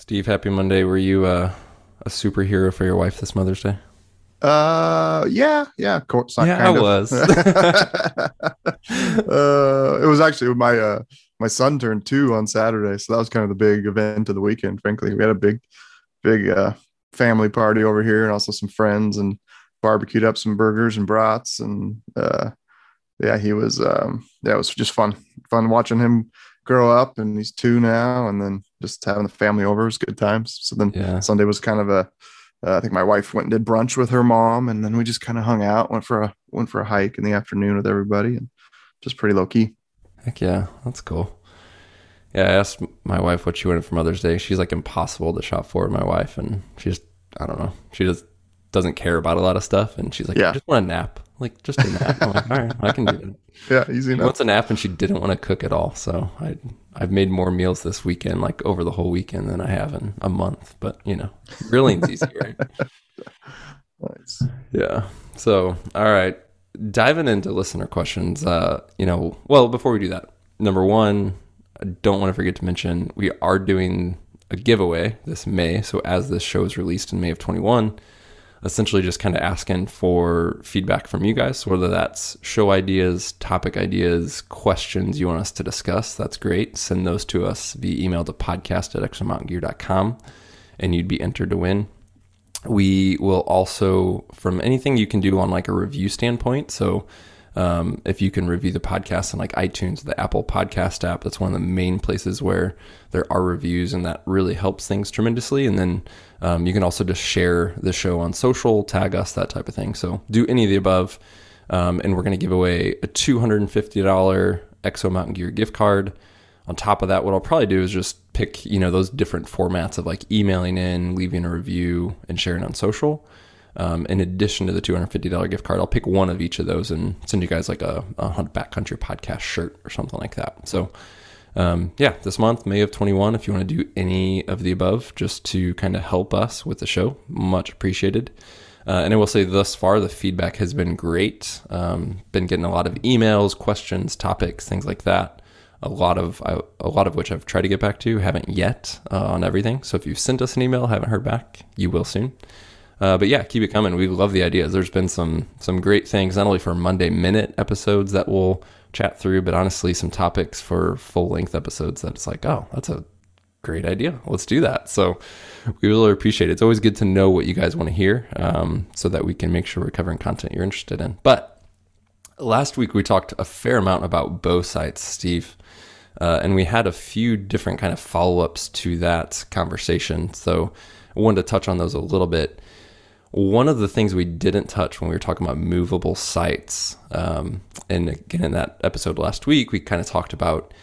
[0.00, 0.82] Steve, happy Monday.
[0.82, 1.52] Were you uh,
[2.06, 3.76] a superhero for your wife this Mother's Day?
[4.40, 6.38] Uh, yeah, yeah, of course.
[6.38, 6.80] Yeah, I of.
[6.80, 7.12] was.
[7.12, 8.30] uh,
[10.02, 11.02] it was actually my uh
[11.38, 14.34] my son turned two on Saturday, so that was kind of the big event of
[14.34, 14.80] the weekend.
[14.80, 15.60] Frankly, we had a big,
[16.22, 16.72] big uh
[17.12, 19.38] family party over here, and also some friends, and
[19.82, 22.52] barbecued up some burgers and brats, and uh,
[23.18, 25.14] yeah, he was um yeah, it was just fun,
[25.50, 26.30] fun watching him
[26.64, 30.16] grow up, and he's two now, and then just having the family over was good
[30.18, 30.58] times.
[30.62, 31.20] So then Yeah.
[31.20, 32.10] Sunday was kind of a
[32.66, 35.02] uh, I think my wife went and did brunch with her mom, and then we
[35.04, 37.76] just kind of hung out, went for a went for a hike in the afternoon
[37.76, 38.48] with everybody, and
[39.00, 39.74] just pretty low key.
[40.24, 41.38] Heck yeah, that's cool.
[42.34, 44.36] Yeah, I asked my wife what she wanted for Mother's Day.
[44.38, 45.88] She's like impossible to shop for.
[45.88, 47.02] My wife, and she just,
[47.38, 48.24] I don't know, she just
[48.72, 49.98] doesn't care about a lot of stuff.
[49.98, 50.50] And she's like, Yeah.
[50.50, 51.18] I just want a nap.
[51.40, 52.18] Like, just a nap.
[52.22, 53.34] I'm like, all right, I can do it.
[53.68, 54.24] Yeah, easy enough.
[54.26, 55.94] wants a nap, and she didn't want to cook at all.
[55.94, 56.56] So I,
[56.94, 60.14] I've made more meals this weekend, like over the whole weekend, than I have in
[60.22, 60.76] a month.
[60.80, 61.30] But you know,
[61.68, 62.56] grilling's easy, right?
[64.00, 64.42] Nice.
[64.72, 65.02] Yeah.
[65.36, 66.38] So, all right.
[66.90, 71.34] Diving into listener questions, uh, you know, well, before we do that, number one,
[71.80, 74.16] I don't want to forget to mention we are doing
[74.50, 75.82] a giveaway this May.
[75.82, 77.98] So, as this show is released in May of 21,
[78.62, 83.76] essentially just kind of asking for feedback from you guys, whether that's show ideas, topic
[83.76, 86.14] ideas, questions you want us to discuss.
[86.14, 86.76] That's great.
[86.76, 90.18] Send those to us via email to podcast at exomountaingear.com
[90.78, 91.88] and you'd be entered to win
[92.66, 97.06] we will also from anything you can do on like a review standpoint so
[97.56, 101.40] um, if you can review the podcast on like itunes the apple podcast app that's
[101.40, 102.76] one of the main places where
[103.12, 106.02] there are reviews and that really helps things tremendously and then
[106.42, 109.74] um, you can also just share the show on social tag us that type of
[109.74, 111.18] thing so do any of the above
[111.70, 116.12] um, and we're going to give away a $250 exo mountain gear gift card
[116.70, 119.46] on top of that, what I'll probably do is just pick, you know, those different
[119.46, 123.26] formats of like emailing in, leaving a review, and sharing on social.
[123.74, 126.92] Um, in addition to the $250 gift card, I'll pick one of each of those
[126.92, 130.68] and send you guys like a, a Hunt Backcountry podcast shirt or something like that.
[130.68, 130.92] So,
[131.56, 134.70] um, yeah, this month, May of 21, if you want to do any of the
[134.70, 138.30] above just to kind of help us with the show, much appreciated.
[138.86, 141.60] Uh, and I will say thus far, the feedback has been great.
[141.70, 145.40] Um, been getting a lot of emails, questions, topics, things like that
[145.82, 146.42] a lot of
[146.80, 149.82] a lot of which I've tried to get back to, haven't yet uh, on everything.
[149.82, 152.32] So if you've sent us an email, haven't heard back, you will soon.
[153.00, 153.94] Uh, but yeah, keep it coming.
[153.94, 154.72] We love the ideas.
[154.72, 158.62] There's been some some great things, not only for Monday Minute episodes that we'll
[158.92, 162.88] chat through, but honestly, some topics for full length episodes that it's like, oh, that's
[162.88, 163.04] a
[163.62, 164.18] great idea.
[164.26, 164.88] Let's do that.
[164.88, 165.18] So
[165.80, 166.52] we really appreciate it.
[166.52, 169.34] It's always good to know what you guys want to hear, um, so that we
[169.34, 171.18] can make sure we're covering content you're interested in.
[171.22, 171.62] But
[172.38, 175.56] last week we talked a fair amount about bow sights, Steve.
[176.20, 180.34] Uh, and we had a few different kind of follow-ups to that conversation.
[180.34, 180.72] So
[181.16, 182.60] I wanted to touch on those a little bit.
[183.32, 187.60] One of the things we didn't touch when we were talking about movable sights, um,
[187.88, 190.74] and again in that episode last week, we kind of talked about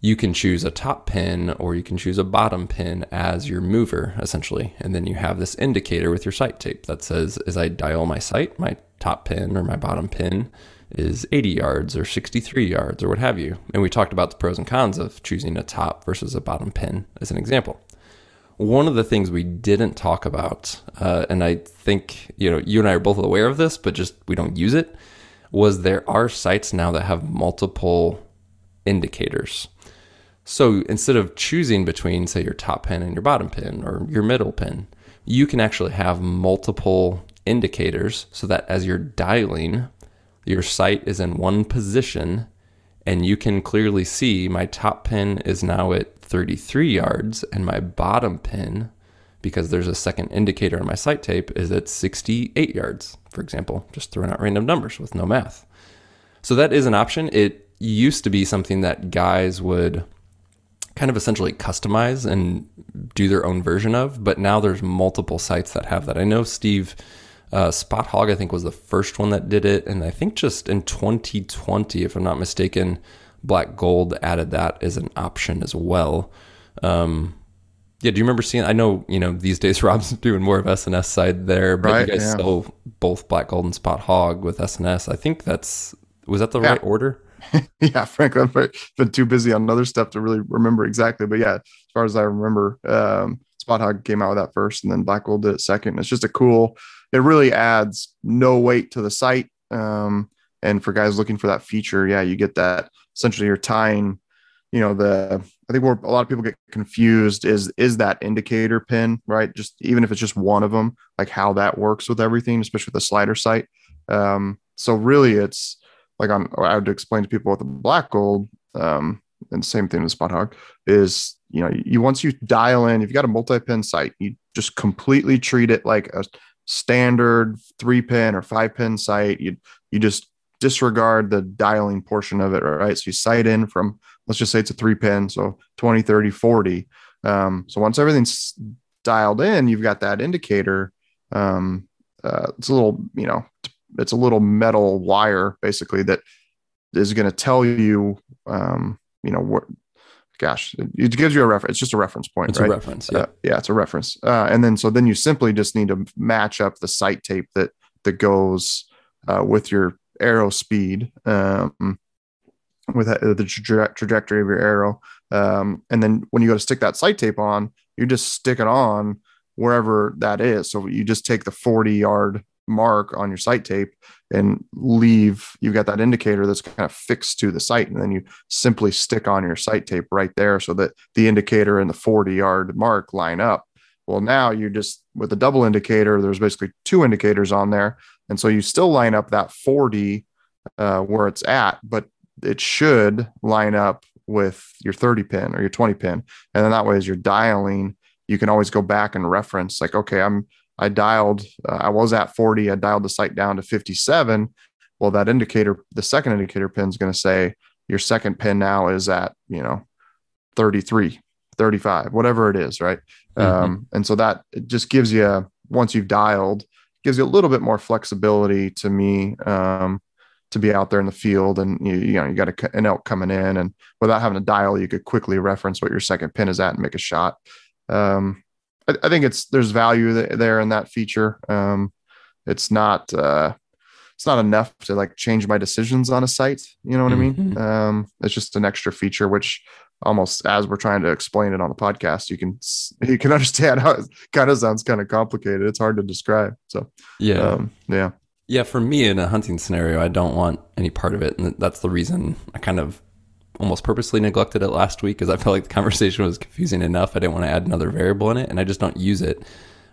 [0.00, 3.60] you can choose a top pin or you can choose a bottom pin as your
[3.60, 4.74] mover essentially.
[4.80, 8.04] And then you have this indicator with your sight tape that says as i dial
[8.04, 10.50] my sight my top pin or my bottom pin
[10.90, 13.58] is 80 yards or 63 yards or what have you.
[13.72, 16.72] And we talked about the pros and cons of choosing a top versus a bottom
[16.72, 17.80] pin as an example
[18.56, 22.78] one of the things we didn't talk about uh, and i think you know you
[22.78, 24.94] and i are both aware of this but just we don't use it
[25.52, 28.26] was there are sights now that have multiple
[28.86, 29.68] indicators.
[30.44, 34.22] So instead of choosing between, say, your top pin and your bottom pin or your
[34.22, 34.88] middle pin,
[35.24, 39.88] you can actually have multiple indicators so that as you're dialing,
[40.44, 42.48] your sight is in one position
[43.06, 47.80] and you can clearly see my top pin is now at 33 yards and my
[47.80, 48.90] bottom pin,
[49.42, 53.86] because there's a second indicator on my sight tape, is at 68 yards, for example,
[53.92, 55.66] just throwing out random numbers with no math.
[56.42, 57.28] So that is an option.
[57.32, 60.04] It used to be something that guys would
[60.94, 62.68] kind of essentially customize and
[63.14, 64.22] do their own version of.
[64.22, 66.18] But now there's multiple sights that have that.
[66.18, 66.94] I know Steve
[67.52, 70.34] uh, Spot Hog, I think, was the first one that did it, and I think
[70.34, 72.98] just in 2020, if I'm not mistaken,
[73.44, 76.30] Black Gold added that as an option as well.
[76.82, 77.34] Um,
[78.00, 78.64] yeah, do you remember seeing?
[78.64, 82.00] I know you know these days Rob's doing more of SNS side there, but Right,
[82.00, 82.36] you guys yeah.
[82.36, 85.12] sell both Black Gold and Spot Hog with SNS.
[85.12, 85.94] I think that's
[86.26, 86.70] was that the Yeah.
[86.72, 87.22] right order?
[87.80, 91.26] yeah, frankly, I've been too busy on other stuff to really remember exactly.
[91.26, 91.60] But yeah, as
[91.92, 95.24] far as I remember, um, Spot Hog came out with that first, and then Black
[95.24, 95.98] Gold did it second.
[95.98, 96.76] It's just a cool.
[97.12, 99.48] It really adds no weight to the sight.
[99.70, 100.30] Um,
[100.62, 102.90] and for guys looking for that feature, yeah, you get that.
[103.14, 104.18] Essentially, you're tying
[104.72, 108.18] you know the i think where a lot of people get confused is is that
[108.22, 112.08] indicator pin right just even if it's just one of them like how that works
[112.08, 113.66] with everything especially with the slider sight
[114.08, 115.76] um, so really it's
[116.18, 120.02] like on i would explain to people with the black gold um, and same thing
[120.02, 120.54] with spot hog
[120.86, 124.34] is you know you once you dial in if you got a multi-pin sight you
[124.54, 126.24] just completely treat it like a
[126.64, 129.56] standard three pin or five pin sight you
[129.90, 130.28] you just
[130.60, 132.96] disregard the dialing portion of it right?
[132.96, 136.30] So you sight in from let's just say it's a three pin so 20 30
[136.30, 136.88] 40
[137.24, 138.54] um, so once everything's
[139.04, 140.92] dialed in you've got that indicator.
[141.32, 141.88] Um,
[142.22, 143.44] uh, it's a little you know
[143.98, 146.20] it's a little metal wire basically that
[146.94, 149.64] is going to tell you um, you know what
[150.42, 152.68] gosh it, gives you a reference it's just a reference point it's right?
[152.68, 155.52] a reference yeah uh, yeah it's a reference uh, and then so then you simply
[155.52, 157.70] just need to match up the sight tape that
[158.04, 158.84] that goes
[159.28, 161.98] uh, with your arrow speed um,
[162.94, 165.00] with the traje- trajectory of your arrow.
[165.30, 168.60] Um, and then when you go to stick that sight tape on, you just stick
[168.60, 169.20] it on
[169.54, 170.70] wherever that is.
[170.70, 173.94] So you just take the 40 yard mark on your sight tape
[174.32, 178.10] and leave you've got that indicator that's kind of fixed to the sight and then
[178.10, 181.94] you simply stick on your sight tape right there so that the indicator and the
[181.94, 183.64] 40 yard mark line up
[184.06, 187.98] well now you just with the double indicator there's basically two indicators on there
[188.28, 190.24] and so you still line up that 40
[190.78, 192.06] uh, where it's at but
[192.42, 196.12] it should line up with your 30 pin or your 20 pin.
[196.54, 197.96] And then that way, as you're dialing,
[198.28, 200.46] you can always go back and reference like, okay, I'm,
[200.78, 204.52] I dialed, uh, I was at 40, I dialed the sight down to 57.
[204.98, 207.54] Well, that indicator, the second indicator pin is going to say
[207.88, 209.86] your second pin now is at, you know,
[210.56, 211.20] 33,
[211.56, 212.80] 35, whatever it is.
[212.80, 212.98] Right.
[213.36, 213.64] Mm-hmm.
[213.64, 216.64] Um, and so that just gives you, once you've dialed,
[217.04, 219.36] gives you a little bit more flexibility to me.
[219.44, 220.00] Um,
[220.52, 222.84] to be out there in the field and you, you know you got a, an
[222.84, 223.72] elk coming in and
[224.02, 226.82] without having to dial you could quickly reference what your second pin is at and
[226.82, 227.36] make a shot
[227.88, 228.44] um,
[228.88, 231.92] I, I, think it's there's value there in that feature um,
[232.46, 233.54] it's not uh,
[234.14, 236.62] it's not enough to like change my decisions on a sight.
[236.84, 237.40] you know what mm-hmm.
[237.40, 239.62] i mean um, it's just an extra feature which
[240.02, 242.58] almost as we're trying to explain it on the podcast you can
[243.08, 246.54] you can understand how it kind of sounds kind of complicated it's hard to describe
[246.68, 248.10] so yeah um, yeah
[248.48, 251.54] yeah, for me in a hunting scenario, I don't want any part of it, and
[251.58, 253.00] that's the reason I kind of
[253.62, 257.16] almost purposely neglected it last week because I felt like the conversation was confusing enough.
[257.16, 259.42] I didn't want to add another variable in it, and I just don't use it.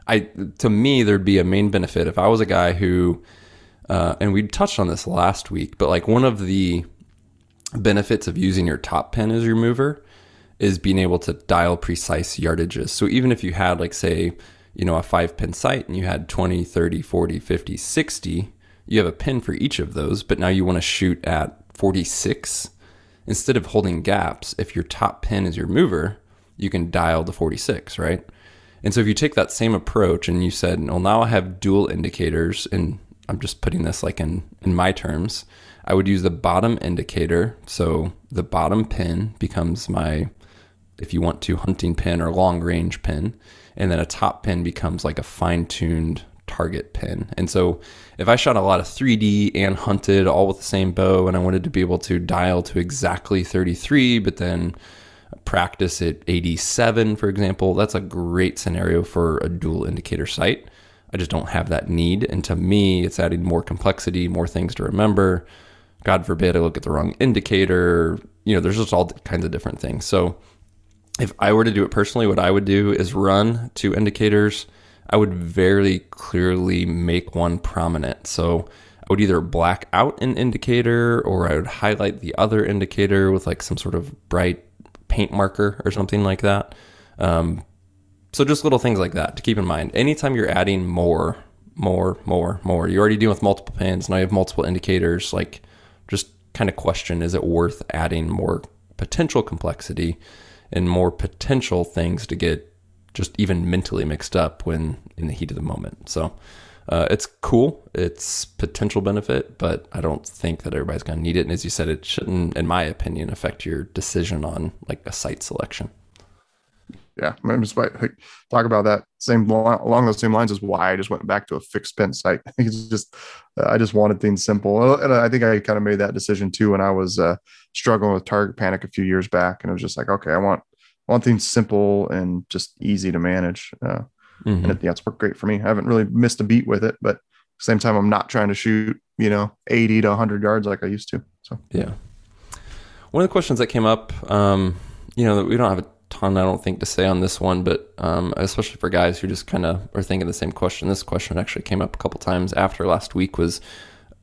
[0.07, 0.27] I
[0.57, 3.23] to me there'd be a main benefit if I was a guy who,
[3.89, 6.85] uh, and we touched on this last week, but like one of the
[7.75, 10.03] benefits of using your top pin as your mover
[10.57, 12.89] is being able to dial precise yardages.
[12.89, 14.33] So even if you had like say
[14.79, 18.53] you know, a five pin sight and you had 20, 30, 40, 50, 60,
[18.85, 21.61] you have a pin for each of those, but now you want to shoot at
[21.73, 22.69] 46.
[23.27, 26.17] Instead of holding gaps, if your top pin is your mover,
[26.57, 28.25] you can dial the 46, right?
[28.83, 31.59] And so if you take that same approach and you said, well, now I have
[31.59, 35.45] dual indicators, and I'm just putting this like in, in my terms,
[35.85, 37.57] I would use the bottom indicator.
[37.65, 40.29] So the bottom pin becomes my,
[40.97, 43.35] if you want to, hunting pin or long range pin
[43.79, 47.29] and then a top pin becomes like a fine tuned target pin.
[47.37, 47.79] And so
[48.17, 51.37] if I shot a lot of 3D and hunted all with the same bow and
[51.37, 54.75] I wanted to be able to dial to exactly 33, but then
[55.45, 60.67] practice at 87, for example, that's a great scenario for a dual indicator sight.
[61.13, 62.25] I just don't have that need.
[62.25, 65.45] And to me, it's adding more complexity, more things to remember.
[66.03, 68.19] God forbid I look at the wrong indicator.
[68.43, 70.05] You know, there's just all kinds of different things.
[70.05, 70.37] So
[71.19, 74.65] if I were to do it personally, what I would do is run two indicators.
[75.09, 78.27] I would very clearly make one prominent.
[78.27, 78.67] So
[79.01, 83.47] I would either black out an indicator or I would highlight the other indicator with
[83.47, 84.63] like some sort of bright
[85.07, 86.75] paint marker or something like that.
[87.17, 87.63] Um,
[88.33, 89.91] so just little things like that to keep in mind.
[89.95, 91.37] Anytime you're adding more,
[91.75, 94.09] more, more, more, you're already dealing with multiple pins.
[94.09, 95.33] Now you have multiple indicators.
[95.33, 95.63] Like
[96.07, 98.61] just kind of question, is it worth adding more
[98.97, 100.17] potential complexity?
[100.71, 102.68] and more potential things to get
[103.19, 106.07] just even mentally mixed up when in the heat of the moment.
[106.07, 106.33] So
[106.87, 107.83] uh, it's cool.
[107.93, 111.41] It's potential benefit, but I don't think that everybody's going to need it.
[111.41, 115.11] And as you said, it shouldn't, in my opinion, affect your decision on like a
[115.11, 115.89] sight selection.
[117.21, 117.91] Yeah, I'm just like,
[118.49, 121.55] talk about that same along those same lines is why I just went back to
[121.57, 122.39] a fixed pin sight.
[122.47, 123.13] I it's just
[123.59, 126.49] uh, I just wanted things simple, and I think I kind of made that decision
[126.49, 127.35] too when I was uh,
[127.73, 130.37] struggling with target panic a few years back, and it was just like, okay, I
[130.37, 130.63] want
[131.09, 133.71] I want things simple and just easy to manage.
[133.81, 134.03] Uh,
[134.45, 134.49] mm-hmm.
[134.49, 135.55] And it, it's worked great for me.
[135.55, 137.19] I haven't really missed a beat with it, but
[137.59, 140.87] same time, I'm not trying to shoot, you know, 80 to 100 yards like I
[140.87, 141.23] used to.
[141.41, 141.91] So, yeah.
[143.09, 144.79] one of the questions that came up, um,
[145.15, 147.63] you know, we don't have a ton, I don't think, to say on this one,
[147.63, 150.89] but um, especially for guys who just kind of are thinking the same question.
[150.89, 153.39] This question actually came up a couple times after last week.
[153.39, 153.61] Was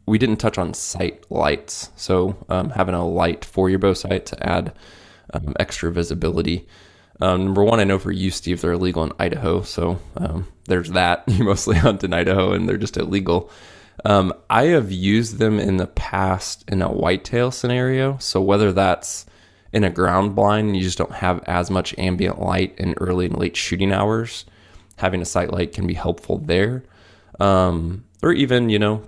[0.07, 4.25] we didn't touch on sight lights, so um, having a light for your bow sight
[4.27, 4.73] to add
[5.33, 6.67] um, extra visibility.
[7.21, 10.91] Um, number one, I know for you, Steve, they're illegal in Idaho, so um, there's
[10.91, 11.25] that.
[11.27, 13.51] You mostly hunt in Idaho, and they're just illegal.
[14.05, 18.19] Um, I have used them in the past in a whitetail scenario.
[18.19, 19.27] So whether that's
[19.73, 23.39] in a ground blind, you just don't have as much ambient light in early and
[23.39, 24.45] late shooting hours.
[24.97, 26.85] Having a sight light can be helpful there.
[27.41, 29.03] Um, or even, you know,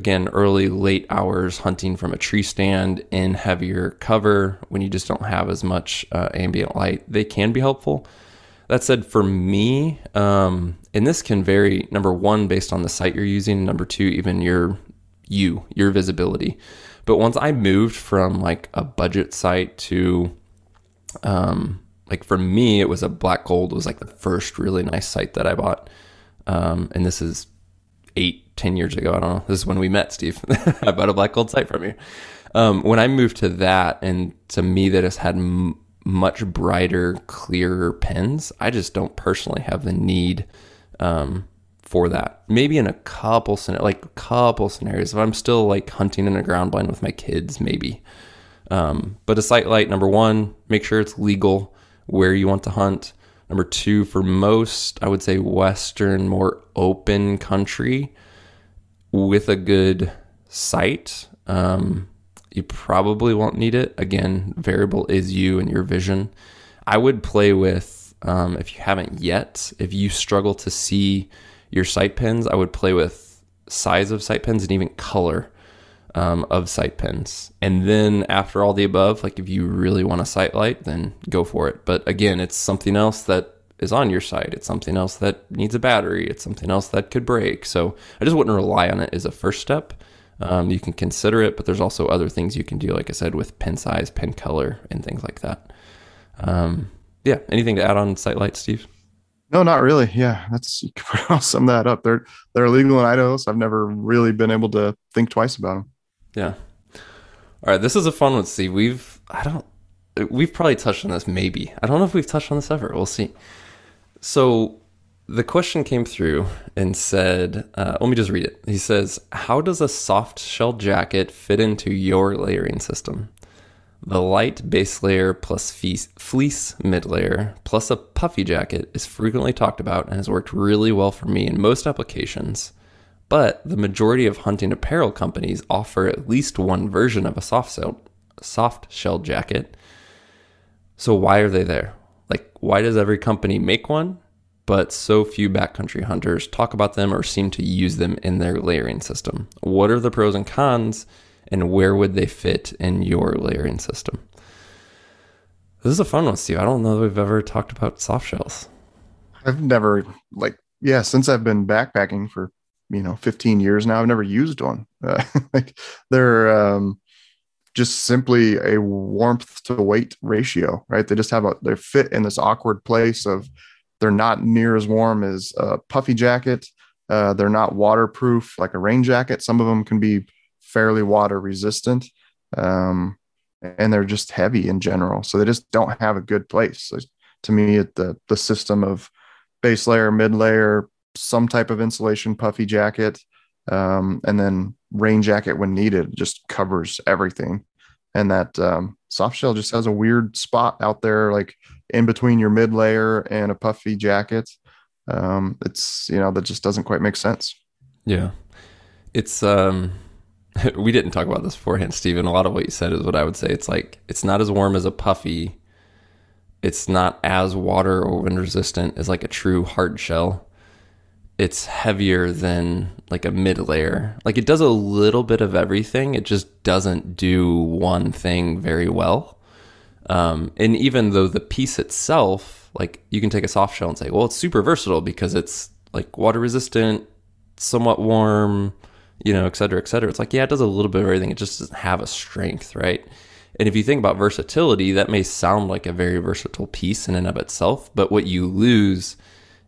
[0.00, 5.06] again, early, late hours hunting from a tree stand in heavier cover when you just
[5.06, 8.06] don't have as much uh, ambient light, they can be helpful.
[8.68, 11.86] That said, for me, um, and this can vary.
[11.90, 13.66] Number one, based on the sight you're using.
[13.66, 14.78] Number two, even your
[15.28, 16.58] you your visibility.
[17.04, 20.34] But once I moved from like a budget sight to,
[21.22, 25.06] um, like for me, it was a black gold was like the first really nice
[25.06, 25.90] sight that I bought.
[26.46, 27.48] Um, and this is
[28.16, 29.10] eight, ten years ago.
[29.14, 29.44] I don't know.
[29.48, 30.38] This is when we met, Steve.
[30.82, 31.94] I bought a black gold sight from you.
[32.54, 37.14] Um, when I moved to that, and to me, that has had m- much brighter,
[37.26, 38.52] clearer pens.
[38.60, 40.44] I just don't personally have the need
[40.98, 41.48] um,
[41.82, 42.42] for that.
[42.48, 46.42] Maybe in a couple like a couple scenarios, if I'm still like hunting in a
[46.42, 48.02] ground blind with my kids, maybe.
[48.70, 51.74] Um, but a sight light, number one, make sure it's legal
[52.06, 53.14] where you want to hunt.
[53.48, 58.14] Number two, for most, I would say Western, more open country
[59.12, 60.12] with a good
[60.48, 61.28] sight.
[61.46, 62.08] Um,
[62.52, 63.94] you probably won't need it.
[63.98, 66.30] Again, variable is you and your vision.
[66.86, 71.28] I would play with, um, if you haven't yet, if you struggle to see
[71.70, 75.50] your sight pins, I would play with size of sight pins and even color
[76.16, 77.52] um, of sight pins.
[77.62, 81.14] And then after all the above, like if you really want a sight light, then
[81.28, 81.84] go for it.
[81.84, 84.52] But again, it's something else that is on your sight.
[84.52, 86.26] It's something else that needs a battery.
[86.26, 87.64] It's something else that could break.
[87.64, 89.94] So I just wouldn't rely on it as a first step.
[90.40, 93.12] Um, you can consider it, but there's also other things you can do, like I
[93.12, 95.72] said, with pen size, pen color, and things like that.
[96.40, 96.90] Um,
[97.24, 98.86] yeah, anything to add on sight lights, Steve?
[99.52, 100.10] No, not really.
[100.14, 102.04] Yeah, that's you can sum that up.
[102.04, 105.74] They're they're illegal in Idaho, so I've never really been able to think twice about
[105.74, 105.90] them.
[106.34, 106.54] Yeah.
[107.62, 108.72] All right, this is a fun one, Steve.
[108.72, 109.66] We've I don't
[110.30, 111.72] we've probably touched on this maybe.
[111.82, 112.90] I don't know if we've touched on this ever.
[112.94, 113.32] We'll see.
[114.20, 114.80] So
[115.26, 116.46] the question came through
[116.76, 118.62] and said, uh, let me just read it.
[118.66, 123.28] He says, How does a soft shell jacket fit into your layering system?
[124.06, 129.78] The light base layer plus fleece mid layer plus a puffy jacket is frequently talked
[129.78, 132.72] about and has worked really well for me in most applications.
[133.28, 137.74] But the majority of hunting apparel companies offer at least one version of a soft
[137.74, 138.00] shell,
[138.42, 139.76] soft shell jacket.
[140.96, 141.94] So why are they there?
[142.30, 144.18] Like, why does every company make one?
[144.70, 148.60] but so few backcountry hunters talk about them or seem to use them in their
[148.60, 149.48] layering system.
[149.62, 151.08] What are the pros and cons,
[151.48, 154.20] and where would they fit in your layering system?
[155.82, 156.58] This is a fun one, Steve.
[156.58, 158.68] I don't know that we've ever talked about soft shells.
[159.44, 162.52] I've never, like, yeah, since I've been backpacking for,
[162.90, 164.86] you know, 15 years now, I've never used one.
[165.04, 165.76] Uh, like,
[166.12, 166.99] they're, um,
[167.74, 171.06] just simply a warmth to weight ratio, right?
[171.06, 173.48] They just have a they fit in this awkward place of
[174.00, 176.66] they're not near as warm as a puffy jacket.
[177.08, 179.42] Uh, they're not waterproof like a rain jacket.
[179.42, 180.26] Some of them can be
[180.60, 182.06] fairly water resistant.
[182.56, 183.16] Um,
[183.62, 185.22] and they're just heavy in general.
[185.22, 186.82] So they just don't have a good place.
[186.82, 186.98] So
[187.44, 189.10] to me, the the system of
[189.62, 193.20] base layer, mid layer, some type of insulation, puffy jacket,
[193.70, 197.64] um, and then rain jacket when needed just covers everything.
[198.14, 201.54] And that um, soft shell just has a weird spot out there, like
[201.90, 204.50] in between your mid layer and a puffy jacket.
[205.08, 207.54] Um, it's you know that just doesn't quite make sense.
[208.04, 208.30] Yeah,
[209.14, 209.92] it's um,
[210.76, 212.26] we didn't talk about this beforehand, Stephen.
[212.26, 213.48] A lot of what you said is what I would say.
[213.48, 215.56] It's like it's not as warm as a puffy.
[216.62, 220.49] It's not as water or wind resistant as like a true hard shell.
[221.40, 224.14] It's heavier than like a mid layer.
[224.26, 226.14] Like it does a little bit of everything.
[226.14, 229.38] It just doesn't do one thing very well.
[230.10, 233.96] Um, and even though the piece itself, like you can take a soft shell and
[233.96, 237.08] say, well, it's super versatile because it's like water resistant,
[237.56, 238.74] somewhat warm,
[239.24, 240.10] you know, et cetera, et cetera.
[240.10, 241.30] It's like, yeah, it does a little bit of everything.
[241.30, 243.02] It just doesn't have a strength, right?
[243.58, 247.14] And if you think about versatility, that may sound like a very versatile piece in
[247.14, 249.16] and of itself, but what you lose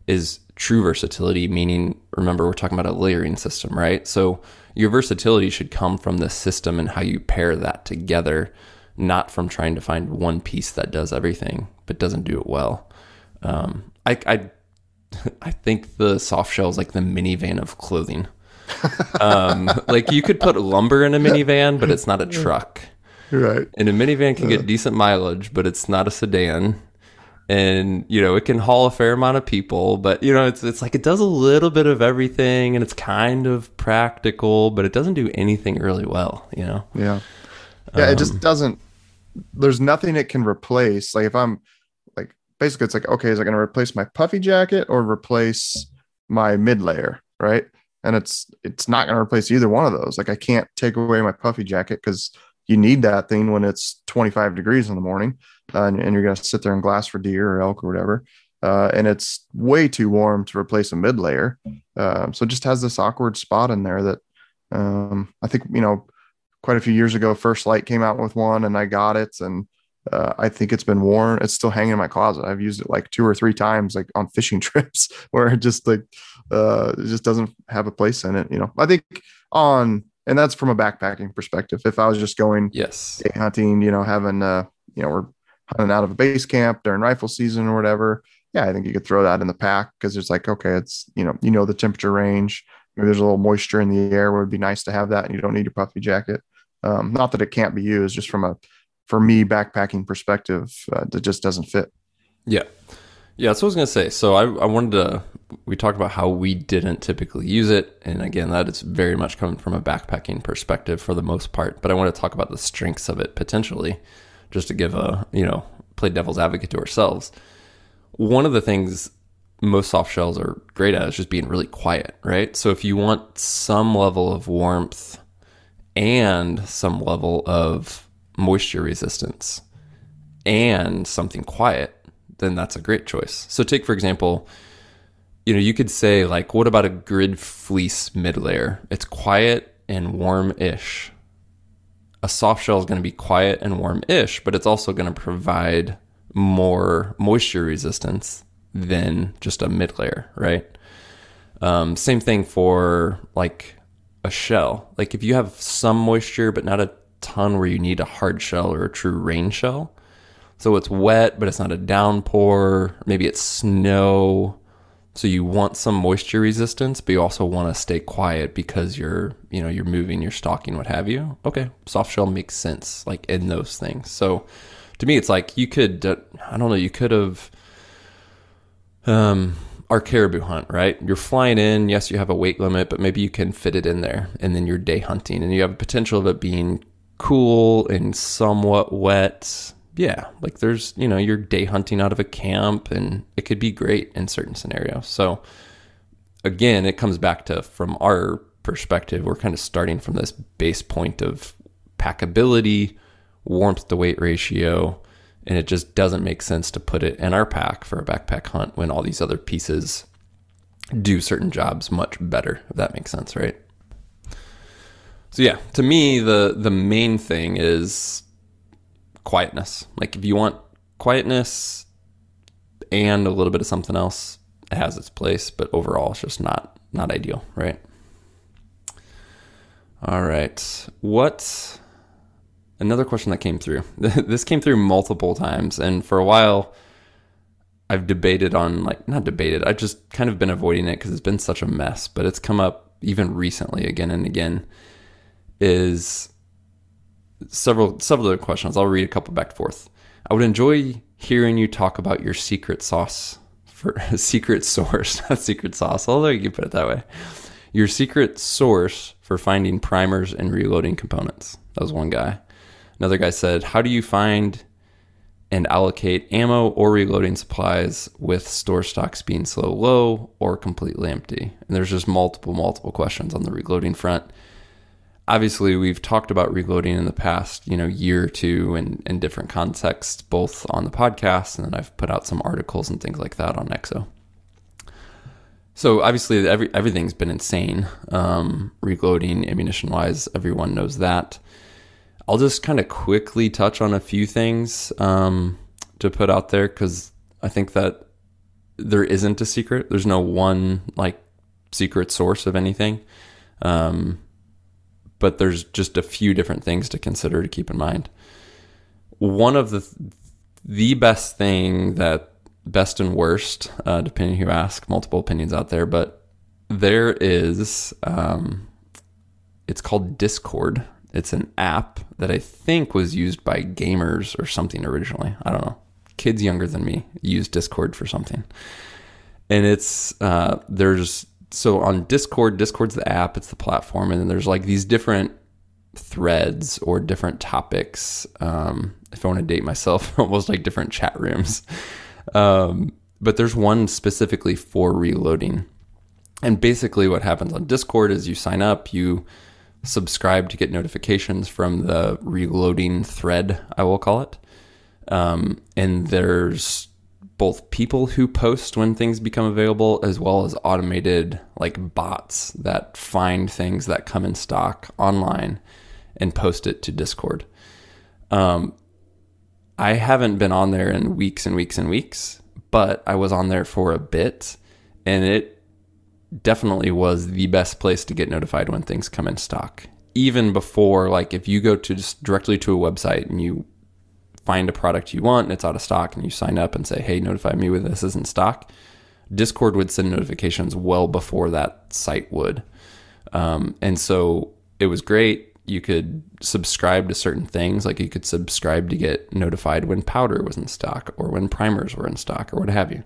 [0.05, 4.07] is true versatility, meaning, remember, we're talking about a layering system, right?
[4.07, 4.41] So
[4.75, 8.53] your versatility should come from the system and how you pair that together
[8.95, 12.89] not from trying to find one piece that does everything but doesn't do it well.
[13.41, 14.49] Um, I, I
[15.41, 18.27] I think the soft shell is like the minivan of clothing.
[19.19, 22.79] um, like you could put lumber in a minivan, but it's not a truck.
[23.31, 23.67] Right.
[23.73, 26.81] And a minivan can get decent mileage, but it's not a sedan.
[27.49, 30.63] And you know it can haul a fair amount of people, but you know it's
[30.63, 34.85] it's like it does a little bit of everything, and it's kind of practical, but
[34.85, 36.47] it doesn't do anything really well.
[36.55, 36.83] You know.
[36.95, 37.19] Yeah.
[37.95, 38.11] Yeah.
[38.11, 38.79] it just um, doesn't.
[39.53, 41.13] There's nothing it can replace.
[41.13, 41.59] Like if I'm
[42.15, 45.87] like basically, it's like okay, is it going to replace my puffy jacket or replace
[46.29, 47.19] my mid layer?
[47.39, 47.65] Right.
[48.05, 50.17] And it's it's not going to replace either one of those.
[50.17, 52.31] Like I can't take away my puffy jacket because
[52.73, 55.37] you need that thing when it's 25 degrees in the morning
[55.75, 57.87] uh, and, and, you're going to sit there and glass for deer or elk or
[57.87, 58.23] whatever.
[58.63, 61.59] Uh, and it's way too warm to replace a mid layer.
[61.95, 64.19] Um, so it just has this awkward spot in there that
[64.71, 66.07] um, I think, you know,
[66.63, 69.35] quite a few years ago, First Lite came out with one and I got it.
[69.39, 69.67] And
[70.11, 71.39] uh, I think it's been worn.
[71.41, 72.45] It's still hanging in my closet.
[72.45, 75.85] I've used it like two or three times, like on fishing trips where it just
[75.85, 76.03] like,
[76.51, 78.51] uh, it just doesn't have a place in it.
[78.51, 79.03] You know, I think
[79.51, 81.81] on and that's from a backpacking perspective.
[81.85, 84.65] If I was just going yes day hunting, you know, having uh,
[84.95, 85.25] you know, we're
[85.67, 88.93] hunting out of a base camp during rifle season or whatever, yeah, I think you
[88.93, 91.65] could throw that in the pack because it's like, okay, it's you know, you know
[91.65, 92.63] the temperature range.
[92.95, 95.25] Maybe there's a little moisture in the air where it'd be nice to have that,
[95.25, 96.41] and you don't need your puffy jacket.
[96.83, 98.55] Um, not that it can't be used, just from a
[99.07, 101.91] for me backpacking perspective, uh, it just doesn't fit.
[102.45, 102.63] Yeah,
[103.37, 104.09] yeah, that's what I was gonna say.
[104.09, 105.23] So I, I wanted to.
[105.65, 109.37] We talked about how we didn't typically use it, and again, that is very much
[109.37, 111.81] coming from a backpacking perspective for the most part.
[111.81, 113.99] But I want to talk about the strengths of it potentially,
[114.51, 117.31] just to give a you know play devil's advocate to ourselves.
[118.13, 119.09] One of the things
[119.61, 122.55] most soft shells are great at is just being really quiet, right?
[122.55, 125.17] So if you want some level of warmth
[125.95, 129.61] and some level of moisture resistance
[130.45, 132.02] and something quiet
[132.43, 133.45] then that's a great choice.
[133.49, 134.47] So take for example,
[135.45, 138.81] you know, you could say like, what about a grid fleece mid layer?
[138.89, 141.11] It's quiet and warm-ish.
[142.21, 145.21] A soft shell is going to be quiet and warm-ish, but it's also going to
[145.21, 145.97] provide
[146.33, 150.65] more moisture resistance than just a mid layer, right?
[151.61, 153.75] Um, same thing for like
[154.23, 154.93] a shell.
[154.97, 156.91] Like if you have some moisture but not a
[157.21, 159.92] ton where you need a hard shell or a true rain shell,
[160.63, 162.95] so it's wet, but it's not a downpour.
[163.05, 164.57] Maybe it's snow.
[165.13, 169.33] So you want some moisture resistance, but you also want to stay quiet because you're,
[169.51, 171.37] you know, you're moving, you're stalking, what have you.
[171.43, 174.09] Okay, soft shell makes sense, like in those things.
[174.09, 174.45] So
[174.99, 176.15] to me, it's like you could, uh,
[176.49, 177.51] I don't know, you could have,
[179.05, 179.57] um,
[179.89, 180.97] our caribou hunt, right?
[181.01, 181.89] You're flying in.
[181.89, 184.55] Yes, you have a weight limit, but maybe you can fit it in there, and
[184.55, 186.85] then you're day hunting, and you have a potential of it being
[187.17, 192.23] cool and somewhat wet yeah, like there's, you know, you're day hunting out of a
[192.23, 195.07] camp and it could be great in certain scenarios.
[195.07, 195.41] So
[196.43, 200.81] again, it comes back to from our perspective, we're kind of starting from this base
[200.81, 201.53] point of
[201.99, 202.97] packability,
[203.43, 204.99] warmth to weight ratio,
[205.45, 208.47] and it just doesn't make sense to put it in our pack for a backpack
[208.47, 210.05] hunt when all these other pieces
[211.01, 213.57] do certain jobs much better, if that makes sense, right?
[215.31, 218.22] So yeah, to me the the main thing is
[219.23, 219.85] quietness.
[219.97, 220.55] Like if you want
[220.97, 221.85] quietness
[222.91, 224.39] and a little bit of something else,
[224.71, 227.79] it has its place, but overall it's just not not ideal, right?
[230.05, 230.87] All right.
[231.01, 231.79] What
[232.79, 233.83] another question that came through.
[233.97, 236.73] this came through multiple times and for a while
[237.89, 239.63] I've debated on like not debated.
[239.63, 242.39] I've just kind of been avoiding it cuz it's been such a mess, but it's
[242.39, 244.65] come up even recently again and again
[245.59, 246.32] is
[247.49, 248.77] several several other questions.
[248.77, 249.89] I'll read a couple back and forth.
[250.29, 255.75] I would enjoy hearing you talk about your secret sauce for secret source, not secret
[255.75, 257.03] sauce, although you can put it that way.
[257.71, 261.57] Your secret source for finding primers and reloading components.
[261.73, 262.39] That was one guy.
[262.99, 264.63] Another guy said, How do you find
[265.49, 271.51] and allocate ammo or reloading supplies with store stocks being slow low or completely empty?
[271.67, 274.31] And there's just multiple, multiple questions on the reloading front
[275.27, 279.19] obviously we've talked about reloading in the past you know year or two in, in
[279.19, 283.19] different contexts both on the podcast and then i've put out some articles and things
[283.19, 284.07] like that on exo
[285.75, 291.39] so obviously every, everything's been insane um, reloading ammunition wise everyone knows that.
[292.25, 295.57] I'll just kind of quickly touch on a few things um,
[295.99, 298.03] to put out there because i think that
[298.77, 299.89] there isn't a secret.
[299.89, 301.21] There's no one like
[301.71, 303.01] secret source of anything.
[303.61, 304.19] Um,
[305.23, 308.09] but there's just a few different things to consider to keep in mind.
[309.19, 309.81] one of the
[310.65, 312.33] the best thing that
[312.65, 316.25] best and worst, uh, depending who ask, multiple opinions out there, but
[316.67, 318.67] there is um,
[319.65, 320.83] it's called Discord.
[321.13, 325.33] It's an app that I think was used by gamers or something originally.
[325.43, 325.77] I don't know.
[326.17, 328.43] Kids younger than me use Discord for something.
[329.49, 334.27] And it's uh, there's so on Discord, Discord's the app, it's the platform, and then
[334.27, 335.31] there's like these different
[335.95, 338.25] threads or different topics.
[338.39, 341.61] Um, if I want to date myself, almost like different chat rooms.
[342.33, 345.65] Um, but there's one specifically for reloading.
[346.41, 349.25] And basically, what happens on Discord is you sign up, you
[349.83, 354.37] subscribe to get notifications from the reloading thread, I will call it.
[355.09, 356.87] Um, and there's
[357.43, 362.95] both people who post when things become available as well as automated like bots that
[362.95, 365.59] find things that come in stock online
[366.15, 367.43] and post it to Discord.
[368.31, 368.73] Um,
[369.77, 373.49] I haven't been on there in weeks and weeks and weeks, but I was on
[373.49, 374.55] there for a bit
[375.05, 375.61] and it
[376.43, 379.83] definitely was the best place to get notified when things come in stock.
[380.15, 383.65] Even before, like, if you go to just directly to a website and you
[384.45, 386.85] find a product you want and it's out of stock and you sign up and
[386.85, 388.71] say, hey, notify me when this is in stock,
[389.33, 392.61] Discord would send notifications well before that site would.
[393.31, 395.55] Um, and so it was great.
[395.65, 400.43] You could subscribe to certain things, like you could subscribe to get notified when powder
[400.43, 403.03] was in stock or when primers were in stock or what have you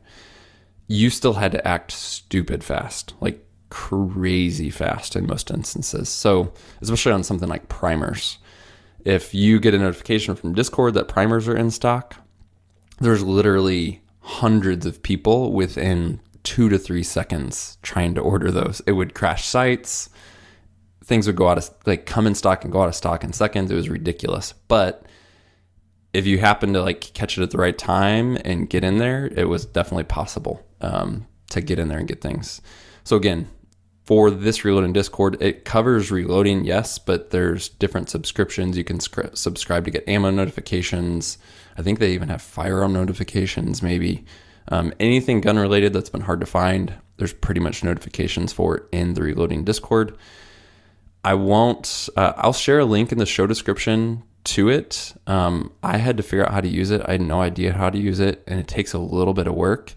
[0.87, 6.09] you still had to act stupid fast, like crazy fast in most instances.
[6.09, 8.39] So, especially on something like primers,
[9.07, 12.17] if you get a notification from Discord that primers are in stock,
[12.99, 18.81] there's literally hundreds of people within two to three seconds trying to order those.
[18.85, 20.09] It would crash sites.
[21.05, 23.31] Things would go out of like come in stock and go out of stock in
[23.31, 23.71] seconds.
[23.71, 24.53] It was ridiculous.
[24.67, 25.05] But
[26.13, 29.27] if you happen to like catch it at the right time and get in there,
[29.27, 32.59] it was definitely possible um, to get in there and get things.
[33.05, 33.47] So again,
[34.07, 38.77] for this reloading Discord, it covers reloading, yes, but there's different subscriptions.
[38.77, 41.37] You can sc- subscribe to get ammo notifications.
[41.77, 44.23] I think they even have firearm notifications, maybe.
[44.69, 48.83] Um, anything gun related that's been hard to find, there's pretty much notifications for it
[48.93, 50.17] in the reloading Discord.
[51.25, 55.15] I won't, uh, I'll share a link in the show description to it.
[55.27, 57.01] Um, I had to figure out how to use it.
[57.05, 59.53] I had no idea how to use it, and it takes a little bit of
[59.53, 59.95] work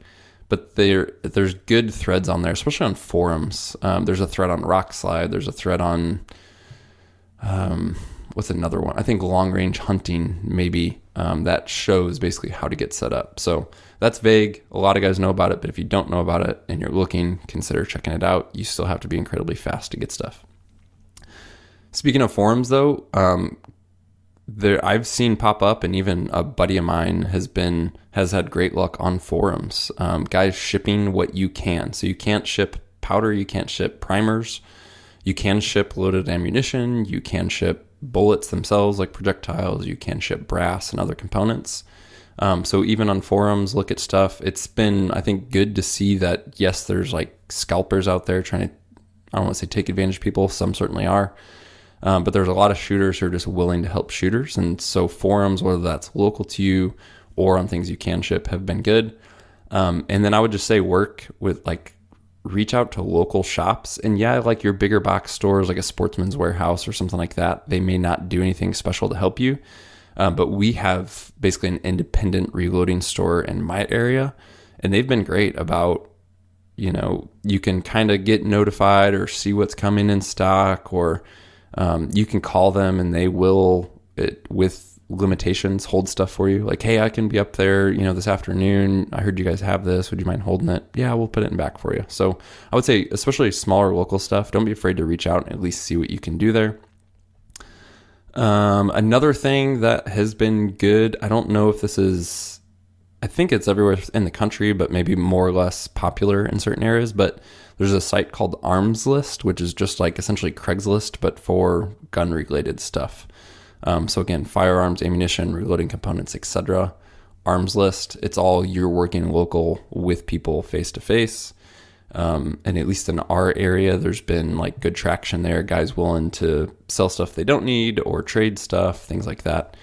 [0.50, 3.74] but there there's good threads on there, especially on forums.
[3.80, 5.30] Um, there's a thread on Rokslide.
[5.30, 6.20] There's a thread on
[7.40, 7.96] um,
[8.34, 8.98] what's another one?
[8.98, 13.40] I think long range hunting maybe um, that shows basically how to get set up.
[13.40, 14.62] So that's vague.
[14.72, 16.80] A lot of guys know about it, but if you don't know about it and
[16.80, 18.50] you're looking, consider checking it out.
[18.52, 20.44] You still have to be incredibly fast to get stuff.
[21.92, 23.56] Speaking of forums, though, um,
[24.56, 28.50] there I've seen pop up, and even a buddy of mine has been has had
[28.50, 29.92] great luck on forums.
[29.98, 34.60] Um, guys shipping what you can, so you can't ship powder, you can't ship primers,
[35.24, 40.48] you can ship loaded ammunition, you can ship bullets themselves like projectiles, you can ship
[40.48, 41.84] brass and other components.
[42.38, 44.40] Um, so even on forums, look at stuff.
[44.40, 48.68] It's been I think good to see that yes, there's like scalpers out there trying
[48.68, 48.74] to
[49.32, 50.48] I don't want to say take advantage of people.
[50.48, 51.34] Some certainly are.
[52.02, 54.56] Um, but there's a lot of shooters who are just willing to help shooters.
[54.56, 56.94] And so forums, whether that's local to you
[57.36, 59.18] or on things you can ship, have been good.
[59.70, 61.94] Um, and then I would just say work with like
[62.42, 63.98] reach out to local shops.
[63.98, 67.68] And yeah, like your bigger box stores, like a sportsman's warehouse or something like that,
[67.68, 69.58] they may not do anything special to help you.
[70.16, 74.34] Um, but we have basically an independent reloading store in my area,
[74.80, 76.10] and they've been great about,
[76.76, 81.22] you know, you can kind of get notified or see what's coming in stock or
[81.74, 86.64] um, you can call them and they will, it, with limitations, hold stuff for you.
[86.64, 89.08] Like, hey, I can be up there, you know, this afternoon.
[89.12, 90.10] I heard you guys have this.
[90.10, 90.84] Would you mind holding it?
[90.94, 92.04] Yeah, we'll put it in back for you.
[92.08, 92.38] So
[92.72, 95.60] I would say, especially smaller local stuff, don't be afraid to reach out and at
[95.60, 96.78] least see what you can do there.
[98.34, 102.59] Um, another thing that has been good, I don't know if this is,
[103.22, 106.82] I think it's everywhere in the country, but maybe more or less popular in certain
[106.82, 107.38] areas, but
[107.76, 112.80] there's a site called Armslist, which is just like essentially Craigslist, but for gun related
[112.80, 113.26] stuff.
[113.84, 116.94] Um, so again, firearms, ammunition, reloading components, etc.
[117.46, 118.16] Armslist.
[118.22, 121.54] It's all you're working local with people face to face.
[122.12, 125.62] and at least in our area, there's been like good traction there.
[125.62, 129.76] Guys willing to sell stuff they don't need or trade stuff, things like that.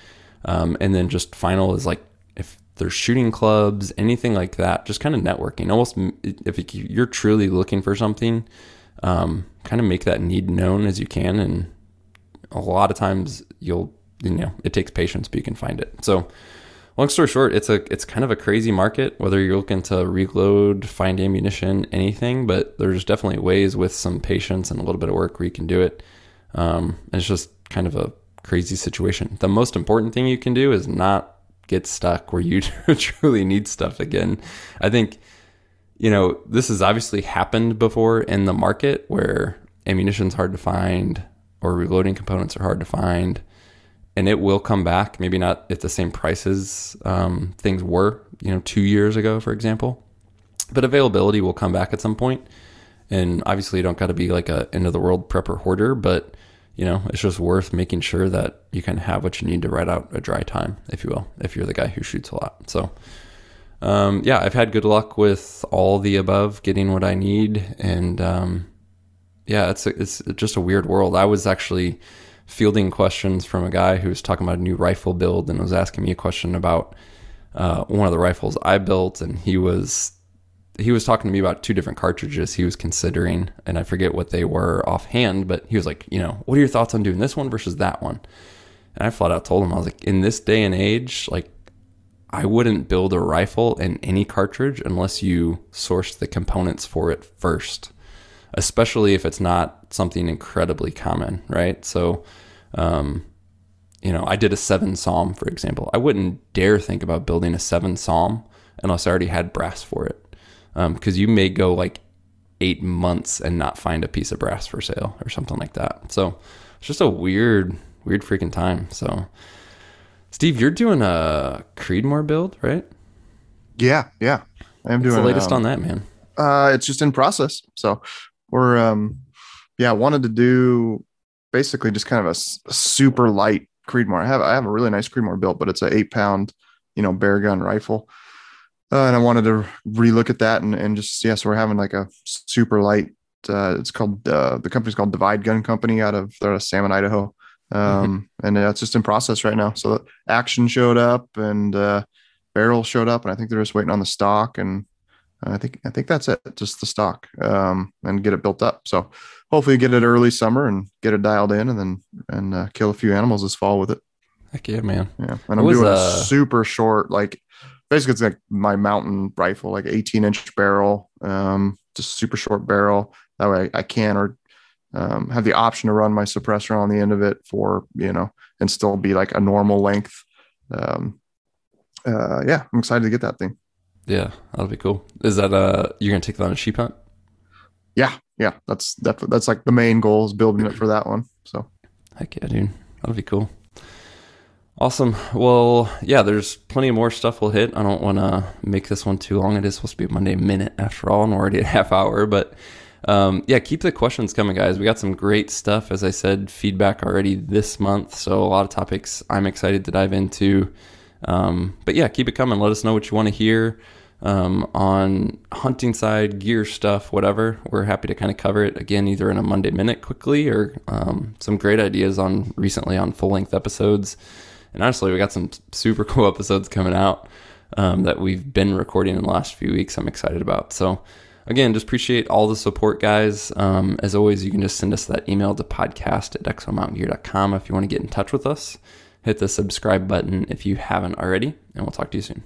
[0.46, 2.04] Um, and then just final is like
[2.78, 5.72] there's shooting clubs, anything like that, just kind of networking.
[5.72, 5.98] Almost
[6.46, 8.48] if you're truly looking for something,
[9.04, 11.40] um, kind of make that need known as you can.
[11.40, 11.72] And
[12.52, 16.04] a lot of times you'll you know it takes patience, but you can find it.
[16.04, 16.28] So
[16.98, 19.16] long story short, it's a it's kind of a crazy market.
[19.20, 24.72] Whether you're looking to reload, find ammunition, anything, but there's definitely ways with some patience
[24.72, 26.04] and a little bit of work where you can do it.
[26.56, 28.12] Um, it's just kind of a
[28.44, 29.38] crazy situation.
[29.40, 31.37] The most important thing you can do is not
[31.68, 32.62] get stuck where you
[32.96, 34.40] truly need stuff again.
[34.82, 35.20] I think
[35.98, 41.24] you know this has obviously happened before in the market where ammunition's hard to find
[41.62, 43.42] or reloading components are hard to find
[44.18, 45.20] and it will come back.
[45.20, 49.54] Maybe not at the same prices um, things were, you know, two years ago, for
[49.54, 50.04] example.
[50.74, 52.46] But availability will come back at some point.
[53.12, 55.94] And obviously, you don't got to be like a end of the world prepper hoarder,
[55.94, 56.34] but
[56.78, 59.70] you know, it's just worth making sure that you can have what you need to
[59.70, 62.36] ride out a dry time, if you will, if you're the guy who shoots a
[62.36, 62.70] lot.
[62.70, 62.92] So,
[63.82, 68.22] um, yeah, I've had good luck with all the above, getting what I need, and
[68.22, 68.68] um,
[69.48, 71.16] yeah, it's a, it's just a weird world.
[71.16, 72.00] I was actually
[72.46, 75.74] fielding questions from a guy who was talking about a new rifle build and was
[75.74, 76.96] asking me a question about
[77.56, 80.12] uh, one of the rifles I built, and he was
[80.78, 84.14] he was talking to me about two different cartridges he was considering, and I forget
[84.14, 87.04] what they were offhand, but he was like, you know, what are your thoughts on
[87.04, 88.20] doing this one versus that one?
[88.96, 91.50] And I flat out told him, I was like, in this day and age, like,
[92.30, 97.24] I wouldn't build a rifle in any cartridge unless you source the components for it
[97.24, 97.92] first
[98.54, 101.84] especially if it's not something incredibly common, right?
[101.86, 102.24] So,
[102.76, 103.26] um,
[104.02, 105.90] you know, I did a seven SAUM, for example.
[105.94, 108.44] I wouldn't dare think about building a seven SAUM
[108.84, 110.24] unless I already had brass for it,
[110.78, 112.00] because um, you may go like
[112.62, 116.12] eight months and not find a piece of brass for sale or something like that.
[116.12, 116.38] So
[116.78, 118.90] it's just a weird, weird freaking time.
[118.92, 119.28] So,
[120.32, 122.86] Steve, you're doing a Creedmoor build, right?
[123.78, 124.42] Yeah, yeah.
[124.86, 126.04] I am What's doing the latest um, on that, man.
[126.38, 127.62] Uh, it's just in process.
[127.76, 128.02] So
[128.50, 129.18] we're um
[129.78, 131.04] yeah wanted to do
[131.52, 134.22] basically just kind of a, a super light Creedmoor.
[134.22, 136.54] I have I have a really nice Creedmoor built, but it's an eight pound,
[136.96, 138.10] you know, bear gun rifle.
[138.92, 141.78] Uh, and I wanted to relook at that and, and just yeah, so we're having
[141.78, 143.10] like a super light.
[143.48, 146.64] Uh, it's called uh, the company's called Divide Gun Company out of they're out of
[146.64, 147.34] Salmon, Idaho,
[147.72, 148.48] um, mm-hmm.
[148.48, 149.74] and uh, it's just in process right now.
[149.74, 152.04] So action showed up and uh,
[152.56, 154.86] barrel showed up, and I think they're just waiting on the stock and
[155.44, 158.88] I think I think that's it, just the stock, um, and get it built up.
[158.88, 159.12] So
[159.52, 162.90] hopefully get it early summer and get it dialed in, and then and uh, kill
[162.90, 164.00] a few animals this fall with it.
[164.52, 165.10] Heck yeah, man!
[165.20, 165.96] Yeah, and I'm was, doing uh...
[165.96, 167.40] a super short, like
[167.90, 173.14] basically it's like my mountain rifle, like 18 inch barrel, um, just super short barrel.
[173.40, 174.38] That way I can or
[174.94, 178.12] um, have the option to run my suppressor on the end of it for you
[178.12, 180.24] know, and still be like a normal length.
[180.72, 181.20] Um,
[182.06, 183.58] uh, yeah, I'm excited to get that thing.
[184.06, 185.06] Yeah, that'll be cool.
[185.24, 186.96] Is that uh you're gonna take that on a sheep hunt?
[187.96, 188.54] Yeah, yeah.
[188.68, 191.26] That's that's that's like the main goal is building it for that one.
[191.46, 191.68] So
[192.16, 192.70] heck yeah, dude.
[193.02, 193.50] That'll be cool.
[194.80, 195.16] Awesome.
[195.34, 197.76] Well, yeah, there's plenty of more stuff we'll hit.
[197.76, 199.58] I don't want to make this one too long.
[199.58, 201.92] It is supposed to be a Monday minute after all, and we're already at half
[201.92, 202.28] hour.
[202.28, 202.54] But
[203.08, 204.78] um, yeah, keep the questions coming, guys.
[204.78, 205.92] We got some great stuff.
[205.92, 208.14] As I said, feedback already this month.
[208.14, 210.72] So a lot of topics I'm excited to dive into.
[211.26, 212.60] Um, but yeah, keep it coming.
[212.60, 213.80] Let us know what you want to hear
[214.22, 217.60] um, on hunting side, gear stuff, whatever.
[217.72, 220.76] We're happy to kind of cover it again, either in a Monday minute quickly or
[220.88, 224.18] um, some great ideas on recently on full length episodes.
[224.74, 227.28] And honestly, we got some super cool episodes coming out
[227.76, 229.98] um, that we've been recording in the last few weeks.
[229.98, 230.74] I'm excited about.
[230.74, 231.02] So,
[231.46, 233.52] again, just appreciate all the support, guys.
[233.56, 237.70] Um, as always, you can just send us that email to podcast at exomountaingear.com if
[237.70, 238.78] you want to get in touch with us.
[239.24, 242.44] Hit the subscribe button if you haven't already, and we'll talk to you soon.